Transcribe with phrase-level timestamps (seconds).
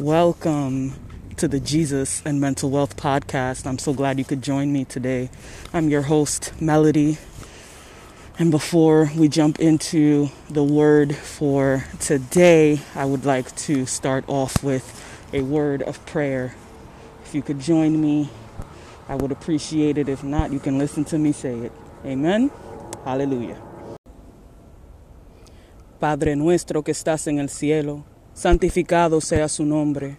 [0.00, 0.94] Welcome
[1.36, 3.66] to the Jesus and Mental Wealth podcast.
[3.66, 5.28] I'm so glad you could join me today.
[5.74, 7.18] I'm your host, Melody.
[8.38, 14.64] And before we jump into the word for today, I would like to start off
[14.64, 14.82] with
[15.34, 16.54] a word of prayer.
[17.26, 18.30] If you could join me,
[19.10, 20.08] I would appreciate it.
[20.08, 21.72] If not, you can listen to me say it.
[22.06, 22.50] Amen.
[23.04, 23.60] Hallelujah.
[26.00, 28.04] Padre nuestro que estás en el cielo,
[28.34, 30.16] santificado sea su nombre.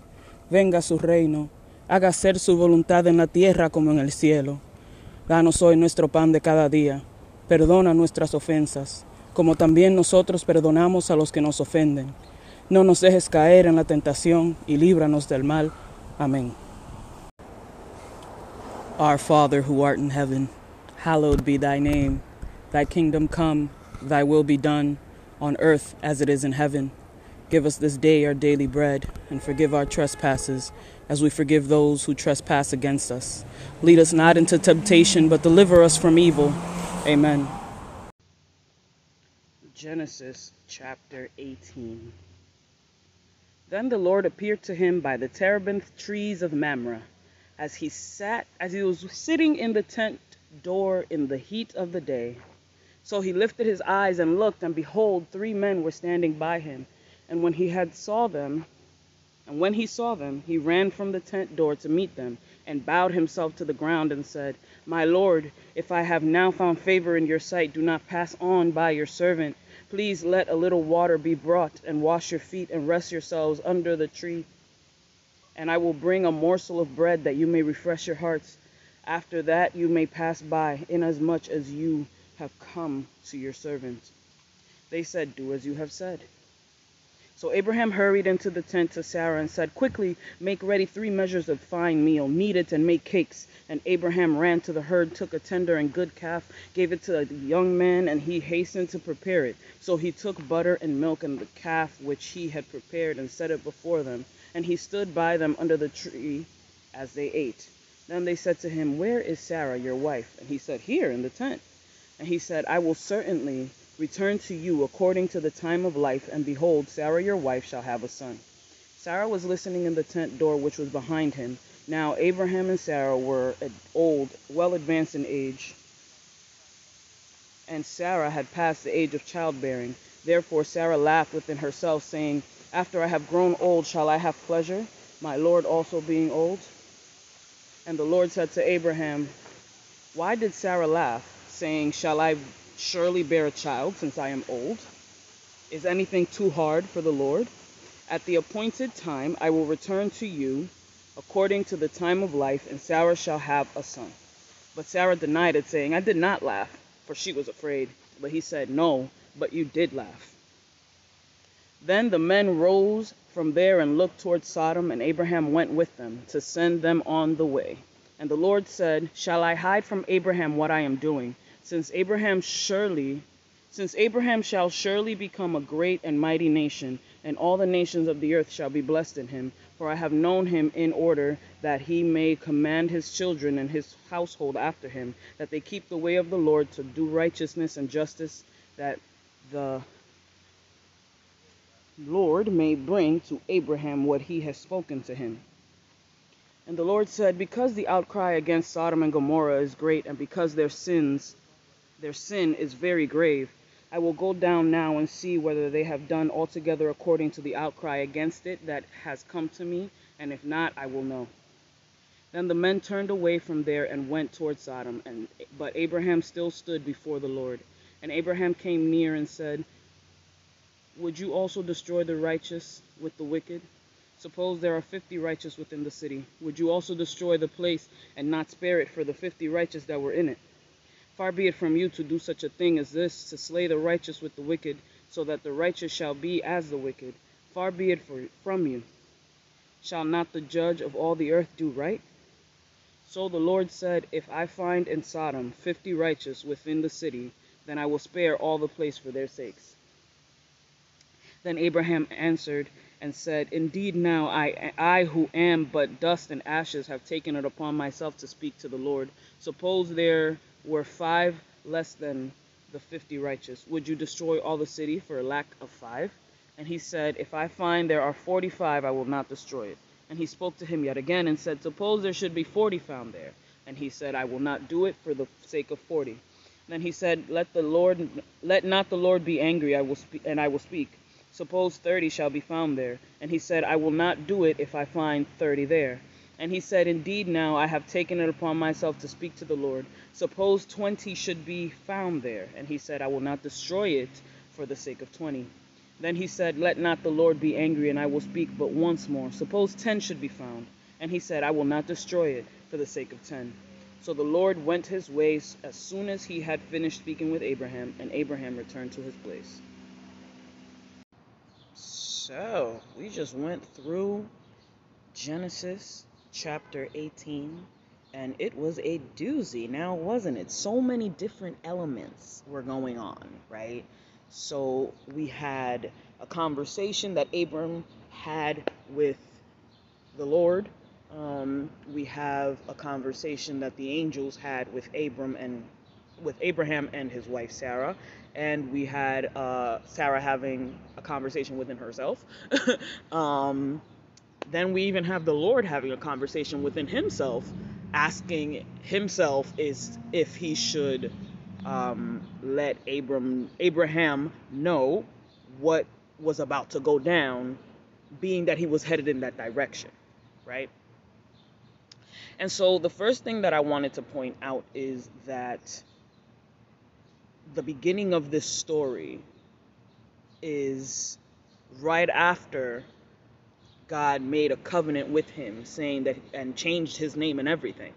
[0.49, 1.49] Venga su reino.
[1.87, 4.59] Haga ser su voluntad en la tierra como en el cielo.
[5.27, 7.03] Danos hoy nuestro pan de cada día.
[7.47, 12.13] Perdona nuestras ofensas, como también nosotros perdonamos a los que nos ofenden.
[12.69, 15.71] No nos dejes caer en la tentación y líbranos del mal.
[16.17, 16.53] Amén.
[18.97, 20.49] Our Father who art in heaven,
[21.03, 22.21] hallowed be thy name.
[22.71, 23.69] Thy kingdom come,
[24.01, 24.97] thy will be done,
[25.41, 26.91] on earth as it is in heaven.
[27.53, 30.71] Give us this day our daily bread, and forgive our trespasses,
[31.07, 33.45] as we forgive those who trespass against us.
[33.83, 36.51] Lead us not into temptation, but deliver us from evil.
[37.05, 37.47] Amen.
[39.75, 42.11] Genesis chapter 18.
[43.69, 47.03] Then the Lord appeared to him by the terebinth trees of Mamre,
[47.59, 50.19] as he sat as he was sitting in the tent
[50.63, 52.37] door in the heat of the day.
[53.03, 56.87] So he lifted his eyes and looked, and behold, three men were standing by him.
[57.29, 58.65] And when he had saw them,
[59.45, 62.85] and when he saw them, he ran from the tent door to meet them, and
[62.85, 67.17] bowed himself to the ground and said, My Lord, if I have now found favor
[67.17, 69.57] in your sight, do not pass on by your servant.
[69.89, 73.95] Please let a little water be brought, and wash your feet, and rest yourselves under
[73.95, 74.45] the tree.
[75.55, 78.57] And I will bring a morsel of bread that you may refresh your hearts.
[79.05, 84.01] After that you may pass by, inasmuch as you have come to your servant.
[84.89, 86.21] They said, Do as you have said.
[87.35, 91.49] So Abraham hurried into the tent to Sarah and said, Quickly make ready three measures
[91.49, 93.47] of fine meal, knead it and make cakes.
[93.67, 97.25] And Abraham ran to the herd, took a tender and good calf, gave it to
[97.25, 99.55] the young man, and he hastened to prepare it.
[99.81, 103.51] So he took butter and milk and the calf which he had prepared and set
[103.51, 104.25] it before them.
[104.53, 106.45] And he stood by them under the tree
[106.93, 107.67] as they ate.
[108.07, 110.37] Then they said to him, Where is Sarah, your wife?
[110.39, 111.61] And he said, Here in the tent.
[112.19, 116.29] And he said, I will certainly return to you according to the time of life,
[116.31, 118.39] and behold, Sarah your wife shall have a son.
[118.97, 121.59] Sarah was listening in the tent door which was behind him.
[121.87, 123.55] Now Abraham and Sarah were
[123.93, 125.75] old, well advanced in age,
[127.67, 129.95] and Sarah had passed the age of childbearing.
[130.25, 134.87] Therefore Sarah laughed within herself, saying, After I have grown old, shall I have pleasure,
[135.21, 136.59] my Lord also being old?
[137.85, 139.27] And the Lord said to Abraham,
[140.13, 141.29] Why did Sarah laugh?
[141.49, 142.35] saying, Shall I
[142.77, 144.79] surely bear a child since I am old?
[145.71, 147.47] Is anything too hard for the Lord?
[148.09, 150.69] At the appointed time I will return to you
[151.17, 154.11] according to the time of life, and Sarah shall have a son.
[154.75, 156.75] But Sarah denied it, saying, I did not laugh,
[157.05, 157.89] for she was afraid.
[158.19, 160.35] But he said, No, but you did laugh.
[161.85, 166.23] Then the men rose from there and looked toward Sodom, and Abraham went with them
[166.29, 167.77] to send them on the way.
[168.19, 171.35] And the Lord said, Shall I hide from Abraham what I am doing?
[171.63, 173.21] Since Abraham surely
[173.73, 178.21] since Abraham shall surely become a great and mighty nation, and all the nations of
[178.21, 179.51] the earth shall be blessed in him.
[179.79, 183.95] For I have known him in order that he may command his children and his
[184.11, 187.89] household after him, that they keep the way of the Lord to do righteousness and
[187.89, 188.43] justice,
[188.77, 188.99] that
[189.51, 189.81] the
[192.05, 195.39] Lord may bring to Abraham what he has spoken to him.
[196.67, 200.53] And the Lord said, Because the outcry against Sodom and Gomorrah is great, and because
[200.53, 201.35] their sins
[202.03, 203.49] their sin is very grave.
[203.89, 207.55] I will go down now and see whether they have done altogether according to the
[207.55, 211.27] outcry against it that has come to me, and if not, I will know.
[212.33, 216.51] Then the men turned away from there and went toward Sodom, and but Abraham still
[216.51, 217.61] stood before the Lord.
[218.01, 219.63] And Abraham came near and said,
[220.97, 223.61] Would you also destroy the righteous with the wicked?
[224.17, 226.25] Suppose there are fifty righteous within the city.
[226.41, 227.87] Would you also destroy the place
[228.17, 230.37] and not spare it for the fifty righteous that were in it?
[231.17, 233.77] Far be it from you to do such a thing as this, to slay the
[233.77, 234.77] righteous with the wicked,
[235.09, 237.13] so that the righteous shall be as the wicked.
[237.53, 238.01] Far be it
[238.43, 238.83] from you.
[239.83, 242.01] Shall not the judge of all the earth do right?
[243.07, 247.31] So the Lord said, If I find in Sodom fifty righteous within the city,
[247.67, 249.75] then I will spare all the place for their sakes.
[251.43, 252.69] Then Abraham answered
[253.01, 257.45] and said, Indeed, now I, I who am but dust and ashes have taken it
[257.45, 259.09] upon myself to speak to the Lord.
[259.39, 262.31] Suppose there were five less than
[262.71, 266.11] the fifty righteous, would you destroy all the city for a lack of five?
[266.57, 269.77] And he said, If I find there are forty five, I will not destroy it.
[270.09, 273.13] And he spoke to him yet again and said, Suppose there should be forty found
[273.13, 273.31] there.
[273.67, 276.17] And he said, I will not do it for the sake of forty.
[276.67, 278.09] Then he said, Let the Lord
[278.41, 280.91] let not the Lord be angry, I will speak and I will speak.
[281.31, 282.99] Suppose thirty shall be found there.
[283.21, 285.99] And he said, I will not do it if I find thirty there.
[286.43, 289.55] And he said, Indeed, now I have taken it upon myself to speak to the
[289.55, 289.85] Lord.
[290.11, 292.49] Suppose twenty should be found there.
[292.57, 294.09] And he said, I will not destroy it
[294.51, 295.45] for the sake of twenty.
[296.01, 299.07] Then he said, Let not the Lord be angry, and I will speak but once
[299.07, 299.31] more.
[299.31, 300.67] Suppose ten should be found.
[300.99, 303.53] And he said, I will not destroy it for the sake of ten.
[304.01, 307.95] So the Lord went his ways as soon as he had finished speaking with Abraham,
[307.99, 309.61] and Abraham returned to his place.
[311.73, 314.27] So, we just went through
[315.13, 317.65] Genesis chapter 18,
[318.13, 320.51] and it was a doozy, now wasn't it?
[320.51, 323.85] So many different elements were going on, right?
[324.29, 329.17] So, we had a conversation that Abram had with
[330.17, 330.67] the Lord.
[331.15, 335.63] Um, we have a conversation that the angels had with Abram and
[336.23, 337.95] with Abraham and his wife Sarah,
[338.33, 342.23] and we had uh, Sarah having a conversation within herself.
[343.11, 343.81] um,
[344.51, 347.49] then we even have the Lord having a conversation within himself,
[347.93, 351.11] asking himself is if he should
[351.65, 355.05] um, let Abram Abraham know
[355.59, 355.85] what
[356.19, 357.57] was about to go down,
[358.21, 359.91] being that he was headed in that direction,
[360.45, 360.69] right?
[362.39, 365.83] And so the first thing that I wanted to point out is that
[367.55, 369.19] the beginning of this story
[370.41, 371.17] is
[371.79, 372.83] right after
[373.87, 377.93] God made a covenant with him, saying that and changed his name and everything.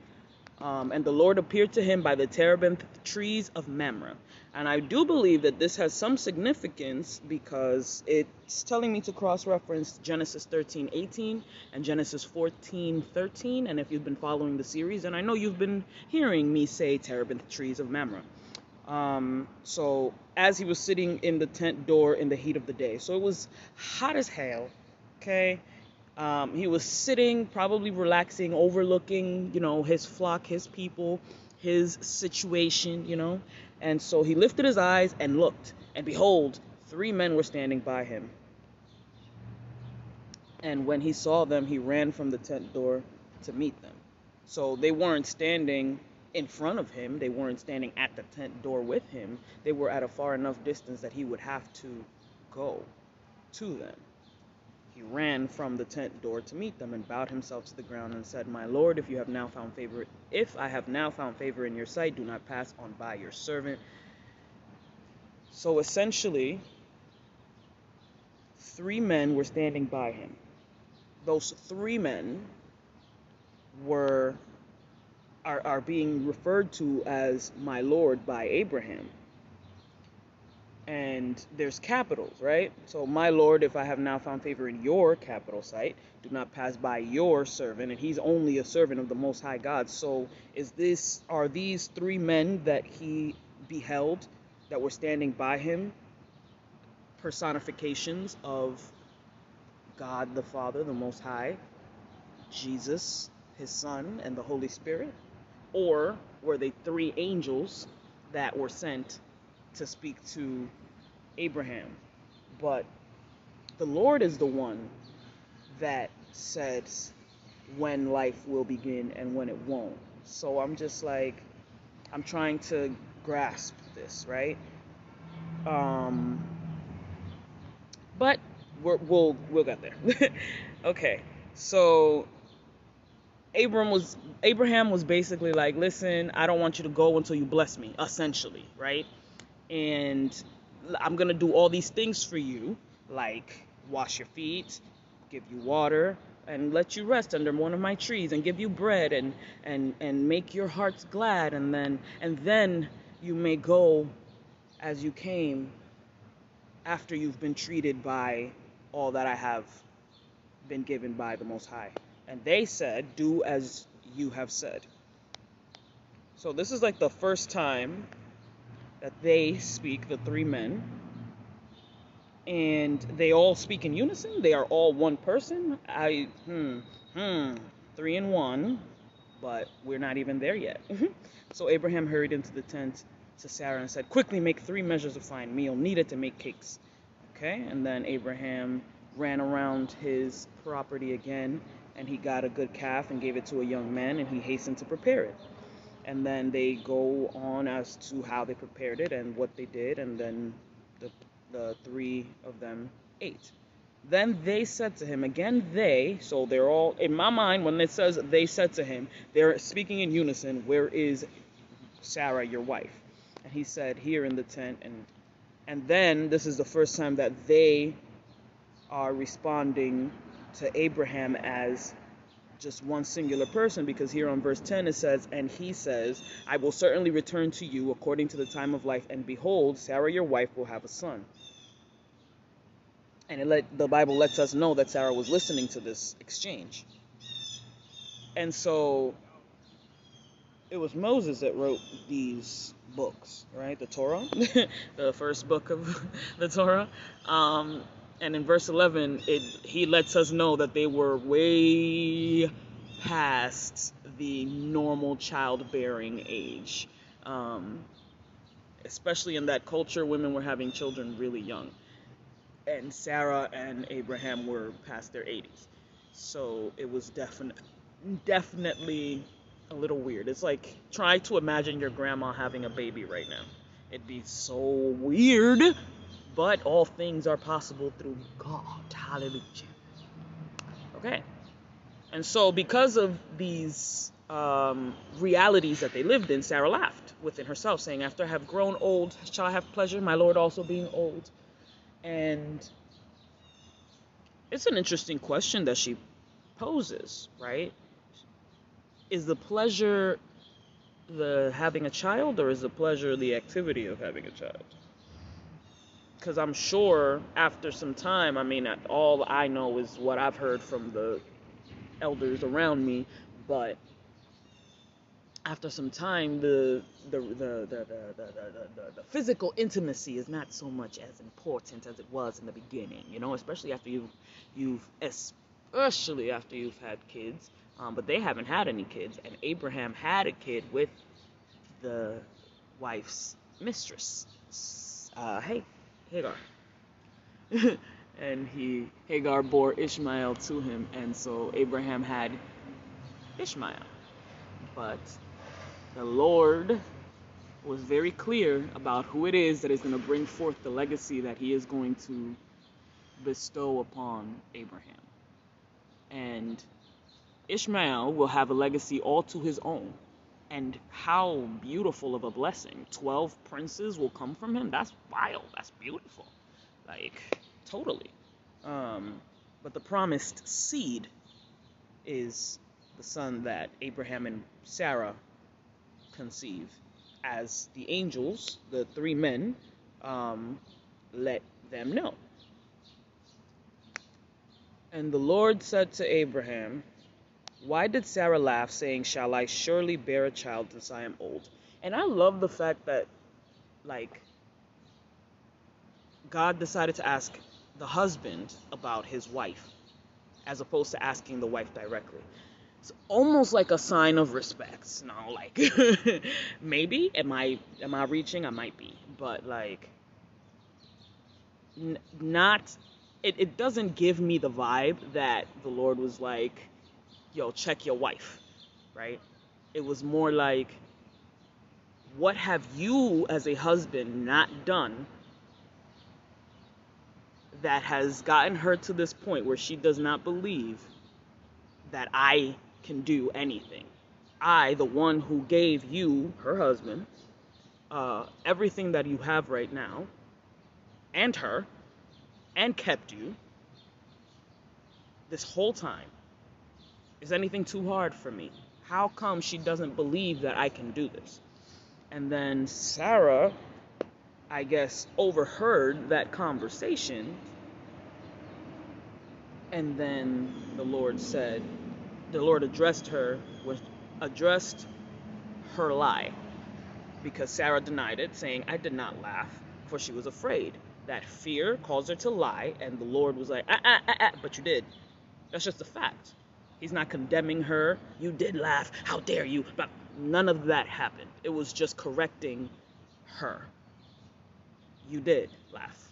[0.60, 4.14] Um, and the Lord appeared to him by the terebinth trees of Mamre.
[4.54, 9.46] And I do believe that this has some significance because it's telling me to cross
[9.46, 11.44] reference Genesis 13 18
[11.74, 13.66] and Genesis 14 13.
[13.66, 16.96] And if you've been following the series, and I know you've been hearing me say
[16.96, 18.22] terebinth trees of Mamre.
[18.88, 22.72] Um, so as he was sitting in the tent door in the heat of the
[22.72, 24.70] day, so it was hot as hell.
[25.20, 25.60] Okay,
[26.16, 31.20] um, he was sitting, probably relaxing, overlooking, you know, his flock, his people,
[31.58, 33.40] his situation, you know.
[33.80, 38.04] And so he lifted his eyes and looked, and behold, three men were standing by
[38.04, 38.30] him.
[40.62, 43.02] And when he saw them, he ran from the tent door
[43.44, 43.94] to meet them.
[44.46, 46.00] So they weren't standing
[46.32, 49.38] in front of him, they weren't standing at the tent door with him.
[49.64, 52.04] They were at a far enough distance that he would have to
[52.50, 52.82] go
[53.54, 53.96] to them.
[54.96, 58.14] He ran from the tent door to meet them and bowed himself to the ground
[58.14, 61.37] and said, My Lord, if you have now found favor, if I have now found
[61.37, 63.78] favor in your sight, do not pass on by your servant.
[65.52, 66.60] So essentially,
[68.58, 70.34] three men were standing by him.
[71.26, 72.40] Those three men
[73.84, 74.34] were
[75.44, 79.10] are, are being referred to as my Lord by Abraham.
[80.86, 82.72] And there's capitals, right?
[82.86, 86.52] So, my Lord, if I have now found favor in your capital sight, do not
[86.52, 89.90] pass by your servant, and he's only a servant of the Most High God.
[89.90, 93.34] So, is this are these three men that he
[93.68, 94.26] beheld
[94.70, 95.92] that were standing by him
[97.18, 98.80] personifications of
[99.96, 101.56] God the Father, the Most High,
[102.50, 105.12] Jesus, his Son, and the Holy Spirit?
[105.72, 107.86] Or were they three angels
[108.32, 109.19] that were sent
[109.76, 110.68] to speak to
[111.38, 111.88] Abraham?
[112.60, 112.84] But
[113.78, 114.88] the Lord is the one
[115.80, 117.12] that says
[117.76, 119.96] when life will begin and when it won't.
[120.24, 121.34] So I'm just like,
[122.12, 124.56] I'm trying to grasp this, right?
[125.66, 126.42] Um,
[128.18, 128.38] but
[128.82, 130.30] we will we'll get there.
[130.84, 131.20] okay,
[131.54, 132.26] so
[133.54, 137.44] Abram was Abraham was basically like, listen, I don't want you to go until you
[137.44, 139.06] bless me, essentially, right?
[139.70, 140.43] And
[141.01, 142.77] I'm gonna do all these things for you,
[143.08, 144.81] like wash your feet,
[145.31, 148.69] give you water, and let you rest under one of my trees, and give you
[148.69, 152.89] bread, and and and make your hearts glad, and then and then
[153.23, 154.08] you may go
[154.81, 155.70] as you came
[156.85, 158.51] after you've been treated by
[158.93, 159.65] all that I have
[160.69, 161.91] been given by the Most High.
[162.29, 164.81] And they said, Do as you have said.
[166.37, 168.06] So this is like the first time
[169.22, 170.82] they speak, the three men,
[172.46, 174.43] and they all speak in unison.
[174.43, 175.79] They are all one person.
[175.89, 176.81] I, hmm,
[177.15, 177.55] hmm,
[177.96, 178.79] three and one,
[179.41, 180.81] but we're not even there yet.
[181.53, 183.05] so Abraham hurried into the tent
[183.41, 186.79] to Sarah and said, Quickly make three measures of fine meal needed to make cakes.
[187.36, 188.82] Okay, and then Abraham
[189.17, 191.60] ran around his property again
[191.96, 194.41] and he got a good calf and gave it to a young man and he
[194.41, 195.34] hastened to prepare it.
[196.06, 199.98] And then they go on as to how they prepared it and what they did,
[199.98, 200.55] and then
[201.01, 201.10] the,
[201.53, 202.89] the three of them
[203.20, 203.51] ate.
[204.08, 207.91] Then they said to him, again they, so they're all, in my mind, when it
[207.91, 211.27] says they said to him, they're speaking in unison, where is
[212.03, 212.93] Sarah, your wife?
[213.43, 214.79] And he said, here in the tent.
[214.82, 215.05] And,
[215.67, 217.94] and then this is the first time that they
[218.91, 220.13] are responding
[220.58, 221.93] to Abraham as
[222.58, 226.56] just one singular person because here on verse 10 it says, And he says, I
[226.56, 230.25] will certainly return to you according to the time of life, and behold, Sarah your
[230.25, 231.25] wife will have a son.
[233.29, 236.84] And it let, the Bible lets us know that Sarah was listening to this exchange.
[238.36, 239.15] And so
[240.70, 243.79] it was Moses that wrote these books, right?
[243.79, 244.25] The Torah,
[244.96, 246.01] the first book of
[246.39, 246.89] the Torah.
[247.25, 247.82] Um,
[248.20, 252.51] and in verse 11, it, he lets us know that they were way
[253.03, 256.89] past the normal childbearing age.
[257.25, 257.81] Um,
[258.85, 261.70] especially in that culture, women were having children really young.
[262.67, 265.67] And Sarah and Abraham were past their 80s.
[266.13, 267.56] So it was definite,
[268.25, 269.23] definitely
[269.70, 270.29] a little weird.
[270.29, 273.43] It's like try to imagine your grandma having a baby right now.
[273.91, 275.61] It'd be so weird,
[276.36, 278.93] but all things are possible through God.
[278.94, 279.43] Hallelujah.
[280.98, 281.22] Okay.
[282.12, 287.81] And so, because of these um, realities that they lived in, Sarah laughed within herself,
[287.81, 291.28] saying, After I have grown old, shall I have pleasure, my Lord also being old?
[292.05, 292.66] And
[294.50, 295.96] it's an interesting question that she
[296.58, 297.72] poses, right?
[299.10, 300.19] Is the pleasure
[301.08, 304.64] the having a child, or is the pleasure the activity of having a child?
[306.19, 310.63] Because I'm sure after some time, I mean, all I know is what I've heard
[310.63, 311.20] from the
[312.01, 313.06] elders around me,
[313.46, 313.77] but
[315.44, 320.99] after some time, the the the the, the, the, physical intimacy is not so much
[320.99, 324.11] as important as it was in the beginning, you know, especially after you've
[324.56, 327.51] you've especially after you've had kids.
[327.79, 330.89] Um, but they haven't had any kids, and Abraham had a kid with
[331.82, 332.15] the
[332.81, 334.27] wife's mistress.
[335.15, 335.63] Uh, hey,
[336.10, 336.34] Hagar.
[338.20, 342.32] and he Hagar bore Ishmael to him, and so Abraham had
[343.39, 343.75] Ishmael.
[344.75, 344.98] But
[345.94, 346.81] the Lord
[347.65, 351.20] was very clear about who it is that is going to bring forth the legacy
[351.22, 352.34] that he is going to
[353.25, 354.84] bestow upon Abraham.
[356.10, 356.63] And
[357.48, 359.93] Ishmael will have a legacy all to his own
[360.50, 362.86] and how beautiful of a blessing.
[362.93, 364.70] 12 princes will come from him.
[364.70, 365.44] That's wild.
[365.55, 366.26] That's beautiful.
[366.86, 367.20] Like,
[367.65, 368.10] totally.
[368.65, 369.20] Um,
[369.62, 371.08] but the promised seed
[372.05, 372.58] is
[372.96, 375.15] the son that Abraham and Sarah
[376.12, 376.69] conceive,
[377.24, 379.56] as the angels, the three men,
[380.03, 380.58] um,
[381.12, 382.15] let them know.
[384.93, 386.82] And the Lord said to Abraham,
[387.67, 391.49] why did Sarah laugh, saying, Shall I surely bear a child since I am old?
[391.82, 393.06] And I love the fact that,
[393.85, 394.20] like,
[396.31, 397.39] God decided to ask
[397.79, 399.69] the husband about his wife
[400.46, 402.20] as opposed to asking the wife directly.
[402.81, 405.03] It's almost like a sign of respect.
[405.05, 405.58] No, like
[406.63, 408.46] maybe am I am I reaching?
[408.46, 409.89] I might be, but like
[411.81, 412.77] n- not.
[413.23, 416.55] It, it doesn't give me the vibe that the Lord was like,
[417.36, 418.40] yo, check your wife,
[418.94, 419.20] right?
[419.74, 420.74] It was more like,
[422.16, 425.06] what have you as a husband not done
[427.60, 430.81] that has gotten her to this point where she does not believe
[431.90, 433.84] that I can do anything?
[434.40, 437.06] I, the one who gave you, her husband,
[437.90, 440.06] uh, everything that you have right now,
[441.12, 441.66] and her,
[442.55, 443.34] and kept you
[445.28, 446.06] this whole time
[447.20, 448.51] is anything too hard for me?
[448.89, 451.41] How come she doesn't believe that I can do this?
[452.11, 453.53] And then Sarah,
[454.51, 457.37] I guess, overheard that conversation.
[459.73, 461.63] And then the Lord said,
[462.32, 463.81] the Lord addressed her with
[464.20, 464.87] addressed
[465.77, 466.31] her lie
[467.23, 469.51] because Sarah denied it, saying, I did not laugh,
[469.87, 470.75] for she was afraid.
[471.06, 474.32] That fear caused her to lie, and the Lord was like, ah, ah, ah, ah,
[474.43, 474.85] but you did.
[475.51, 476.32] That's just a fact.
[476.80, 477.98] He's not condemning her.
[478.20, 478.90] You did laugh.
[479.04, 479.64] How dare you?
[479.76, 481.30] But none of that happened.
[481.42, 482.68] It was just correcting
[483.26, 483.62] her.
[485.10, 486.02] You did laugh.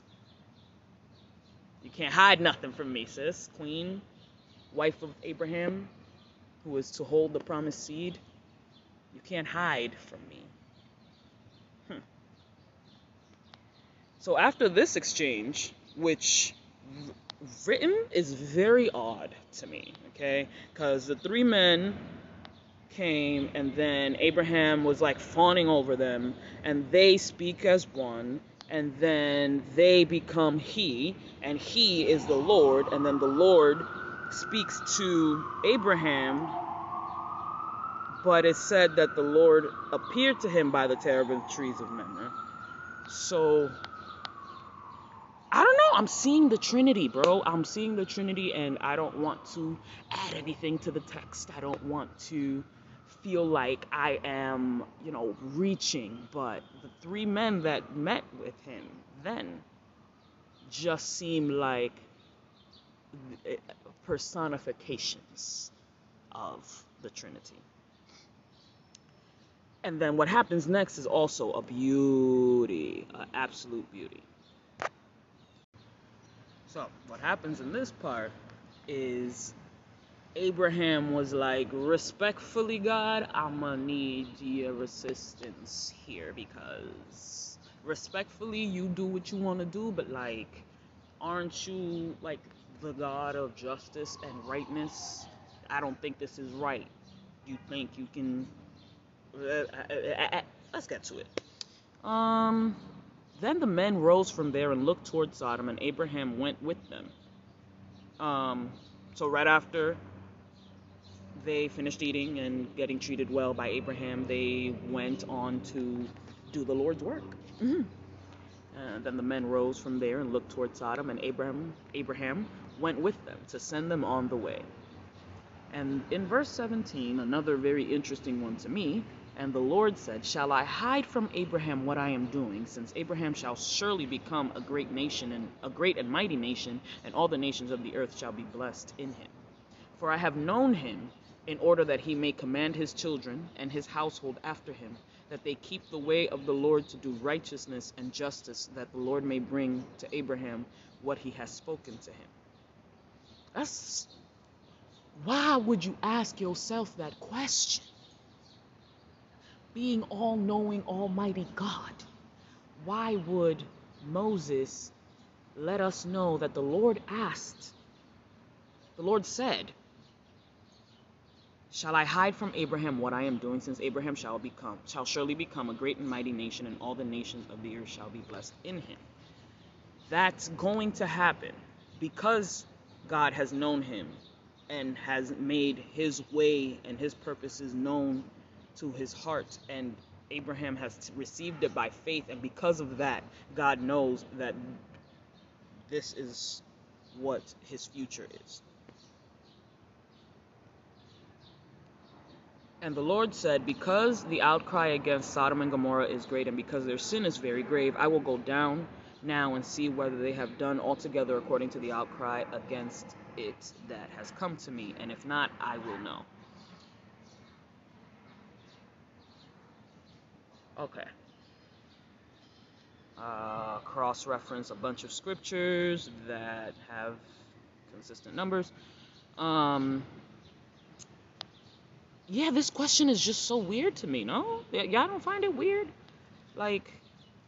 [1.83, 3.51] You can't hide nothing from me, sis.
[3.59, 4.01] Queen,
[4.73, 5.89] wife of Abraham,
[6.65, 8.19] who is to hold the promised seed.
[9.15, 10.43] You can't hide from me.
[11.89, 11.99] Hmm.
[14.21, 16.55] So after this exchange, which
[17.67, 20.49] written is very odd to me, okay?
[20.73, 21.97] Because the three men
[22.91, 26.35] came and then Abraham was like fawning over them
[26.65, 32.87] and they speak as one and then they become he and he is the Lord
[32.93, 33.85] and then the Lord
[34.31, 36.49] speaks to Abraham
[38.25, 42.31] but it said that the Lord appeared to him by the terebinth trees of Mamre.
[43.07, 43.71] So
[45.55, 45.99] I don't know.
[45.99, 47.41] I'm seeing the Trinity, bro.
[47.47, 49.79] I'm seeing the Trinity, and I don't want to
[50.11, 51.49] add anything to the text.
[51.57, 52.65] I don't want to
[53.23, 56.27] feel like I am, you know, reaching.
[56.33, 58.83] But the three men that met with him
[59.23, 59.63] then
[60.73, 61.93] just seem like
[63.47, 63.55] eh,
[64.07, 65.71] personifications
[66.33, 67.61] of the Trinity.
[69.85, 74.25] And then what happens next is also a beauty, an absolute beauty.
[76.75, 78.33] So, what happens in this part
[78.89, 79.55] is
[80.35, 89.05] Abraham was like, respectfully, God, I'm gonna need your assistance here because respectfully, you do
[89.05, 90.65] what you want to do, but like,
[91.21, 92.41] aren't you like
[92.81, 95.27] the God of justice and rightness?
[95.71, 96.89] I don't think this is right.
[97.47, 98.49] You think you can
[99.39, 100.41] uh, uh, uh,
[100.73, 101.29] let's get to it.
[102.03, 102.75] Um,
[103.41, 107.09] then the men rose from there and looked toward Sodom, and Abraham went with them.
[108.21, 108.71] Um,
[109.15, 109.97] so right after
[111.45, 116.07] they finished eating and getting treated well by Abraham, they went on to
[116.53, 117.25] do the Lord's work.
[117.63, 117.83] Mm-hmm.
[118.77, 122.47] And then the men rose from there and looked toward Sodom, and Abraham Abraham
[122.81, 124.61] went with them to send them on the way.
[125.73, 129.05] And in verse 17, another very interesting one to me,
[129.37, 133.35] and the Lord said, Shall I hide from Abraham what I am doing, since Abraham
[133.35, 137.39] shall surely become a great nation and a great and mighty nation, and all the
[137.39, 139.29] nations of the earth shall be blessed in him.
[139.99, 141.11] For I have known him
[141.47, 144.97] in order that he may command his children and his household after him,
[145.31, 148.99] that they keep the way of the Lord to do righteousness and justice, that the
[148.99, 150.65] Lord may bring to Abraham
[151.03, 152.29] what he has spoken to him.
[153.55, 154.07] That's
[155.25, 157.85] why would you ask yourself that question?
[159.75, 161.93] Being all knowing, almighty God,
[162.85, 163.63] why would
[164.07, 164.91] Moses
[165.57, 167.73] let us know that the Lord asked,
[168.97, 169.71] the Lord said,
[171.73, 175.35] Shall I hide from Abraham what I am doing, since Abraham shall become shall surely
[175.35, 178.21] become a great and mighty nation, and all the nations of the earth shall be
[178.21, 178.97] blessed in him.
[180.09, 181.51] That's going to happen
[181.99, 182.65] because
[183.09, 184.07] God has known him
[184.71, 188.23] and has made his way and his purposes known
[188.77, 189.95] to his heart and
[190.31, 193.23] Abraham has received it by faith and because of that
[193.55, 194.55] God knows that
[195.91, 196.63] this is
[197.21, 198.63] what his future is.
[202.83, 206.85] And the Lord said, Because the outcry against Sodom and Gomorrah is great, and because
[206.85, 208.87] their sin is very grave, I will go down
[209.23, 214.11] now and see whether they have done altogether according to the outcry against it that
[214.19, 216.25] has come to me, and if not, I will know.
[220.79, 221.05] Okay.
[223.17, 227.15] Uh, cross reference a bunch of scriptures that have
[227.93, 228.73] consistent numbers.
[229.39, 230.03] Um,
[232.29, 234.61] yeah, this question is just so weird to me, no?
[234.73, 235.89] Y- y'all don't find it weird?
[236.57, 236.91] Like,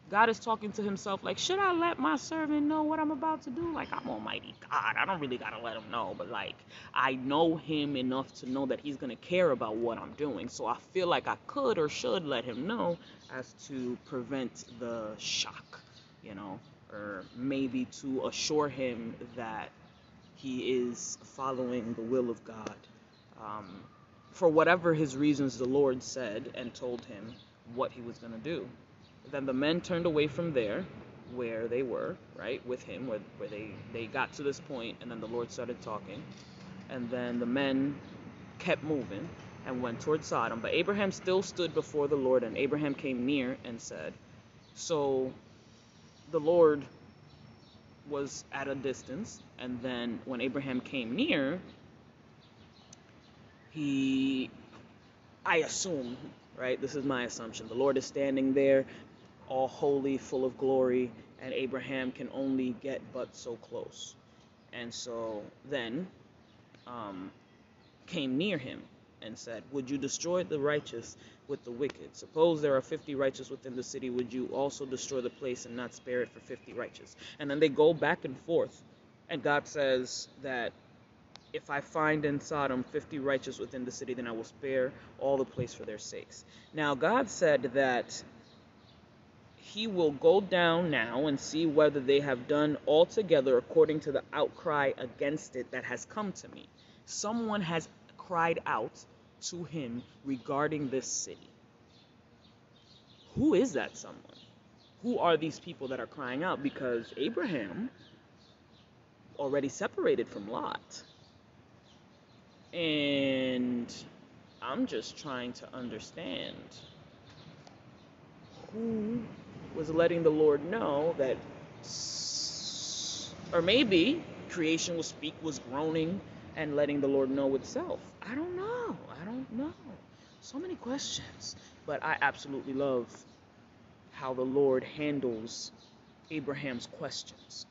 [0.09, 3.43] God is talking to himself, like, should I let my servant know what I'm about
[3.43, 3.75] to do?
[3.75, 4.95] Like, I'm Almighty God.
[4.97, 6.55] I don't really gotta let him know, but like,
[6.95, 10.49] I know him enough to know that he's gonna care about what I'm doing.
[10.49, 12.99] So I feel like I could or should let him know
[13.33, 15.81] as to prevent the shock,
[16.23, 16.61] you know,
[16.93, 19.71] or maybe to assure him that
[20.37, 22.77] he is following the will of God.
[23.43, 23.83] Um,
[24.31, 27.35] for whatever his reasons, the Lord said and told him
[27.75, 28.69] what he was gonna do.
[29.31, 30.85] Then the men turned away from there,
[31.35, 35.11] where they were, right, with him, where, where they, they got to this point, and
[35.11, 36.23] then the Lord started talking.
[36.91, 37.97] And then the men
[38.59, 39.29] kept moving
[39.67, 40.61] and went toward Sodom.
[40.61, 44.13] But Abraham still stood before the Lord, and Abraham came near and said,
[44.75, 45.33] So
[46.31, 46.85] the Lord
[48.09, 51.59] was at a distance, and then when Abraham came near,
[53.71, 54.49] he,
[55.45, 56.17] I assume,
[56.57, 58.85] right, this is my assumption, the Lord is standing there
[59.49, 64.15] all holy, full of glory, and Abraham can only get but so close.
[64.73, 66.07] And so then
[66.87, 67.31] um,
[68.07, 68.83] came near him
[69.23, 71.17] and said, Would you destroy the righteous
[71.49, 72.17] with the wicked?
[72.17, 75.77] Suppose there are 50 righteous within the city, would you also destroy the place and
[75.77, 77.17] not spare it for 50 righteous?
[77.39, 78.83] And then they go back and forth.
[79.29, 80.73] And God says that
[81.53, 85.37] if I find in Sodom 50 righteous within the city, then I will spare all
[85.37, 86.45] the place for their sakes.
[86.75, 88.23] Now, God said that
[89.73, 94.23] he will go down now and see whether they have done altogether according to the
[94.33, 96.69] outcry against it that has come to me.
[97.05, 99.05] Someone has cried out
[99.41, 101.51] to him regarding this city.
[103.35, 104.23] Who is that someone?
[105.03, 106.63] Who are these people that are crying out?
[106.63, 107.91] Because Abraham
[109.39, 111.03] already separated from Lot.
[112.73, 113.93] And
[114.63, 116.57] I'm just trying to understand
[118.73, 119.21] who
[119.77, 121.37] was letting the Lord know that,
[123.53, 126.21] or maybe creation was speak was groaning
[126.57, 128.01] and letting the Lord know itself.
[128.23, 128.97] I don't know.
[129.21, 129.75] I don't know.
[130.41, 131.57] So many questions.
[131.87, 133.07] But I absolutely love
[134.13, 135.71] how the Lord handles
[136.31, 137.67] Abraham's questions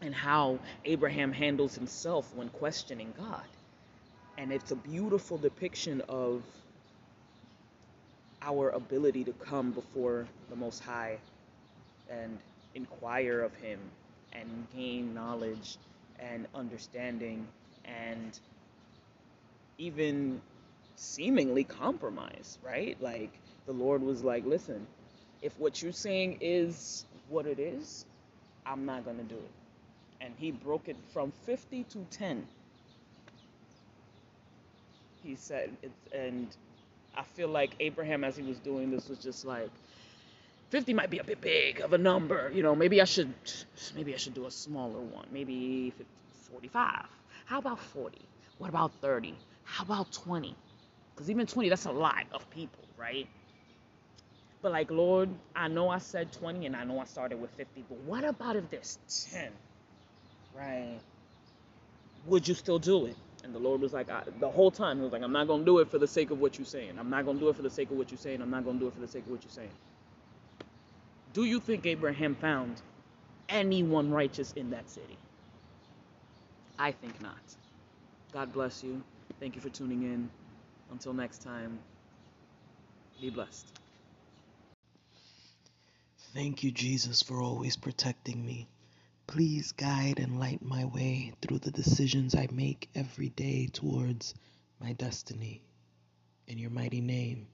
[0.00, 3.44] and how Abraham handles himself when questioning God.
[4.38, 6.42] And it's a beautiful depiction of
[8.46, 11.18] our ability to come before the Most High
[12.08, 12.38] and
[12.74, 13.80] inquire of Him
[14.32, 15.76] and gain knowledge
[16.20, 17.46] and understanding
[17.84, 18.38] and
[19.78, 20.40] even
[20.94, 22.96] seemingly compromise, right?
[23.02, 23.32] Like
[23.66, 24.86] the Lord was like, listen,
[25.42, 28.06] if what you're saying is what it is,
[28.64, 29.50] I'm not going to do it.
[30.20, 32.46] And he broke it from 50 to 10.
[35.22, 35.70] He said,
[36.14, 36.48] and
[37.16, 39.70] I feel like Abraham, as he was doing this, was just like,
[40.70, 42.50] 50 might be a bit big of a number.
[42.52, 43.32] You know, maybe I should,
[43.94, 45.26] maybe I should do a smaller one.
[45.32, 45.92] Maybe
[46.52, 47.06] 45.
[47.46, 48.18] How about 40?
[48.58, 49.34] What about 30?
[49.64, 50.54] How about 20?
[51.14, 53.28] Because even 20, that's a lot of people, right?
[54.62, 57.84] But like, Lord, I know I said 20 and I know I started with 50,
[57.88, 58.98] but what about if there's
[59.30, 59.50] 10?
[60.58, 60.98] Right?
[62.26, 63.16] Would you still do it?
[63.46, 65.60] And the Lord was like, I, the whole time, He was like, I'm not going
[65.60, 66.98] to do it for the sake of what you're saying.
[66.98, 68.42] I'm not going to do it for the sake of what you're saying.
[68.42, 69.70] I'm not going to do it for the sake of what you're saying.
[71.32, 72.82] Do you think Abraham found
[73.48, 75.16] anyone righteous in that city?
[76.76, 77.38] I think not.
[78.32, 79.00] God bless you.
[79.38, 80.28] Thank you for tuning in.
[80.90, 81.78] Until next time,
[83.20, 83.66] be blessed.
[86.34, 88.66] Thank you, Jesus, for always protecting me.
[89.26, 94.34] Please guide and light my way through the decisions I make every day towards
[94.80, 95.62] my destiny.
[96.46, 97.48] In your mighty name.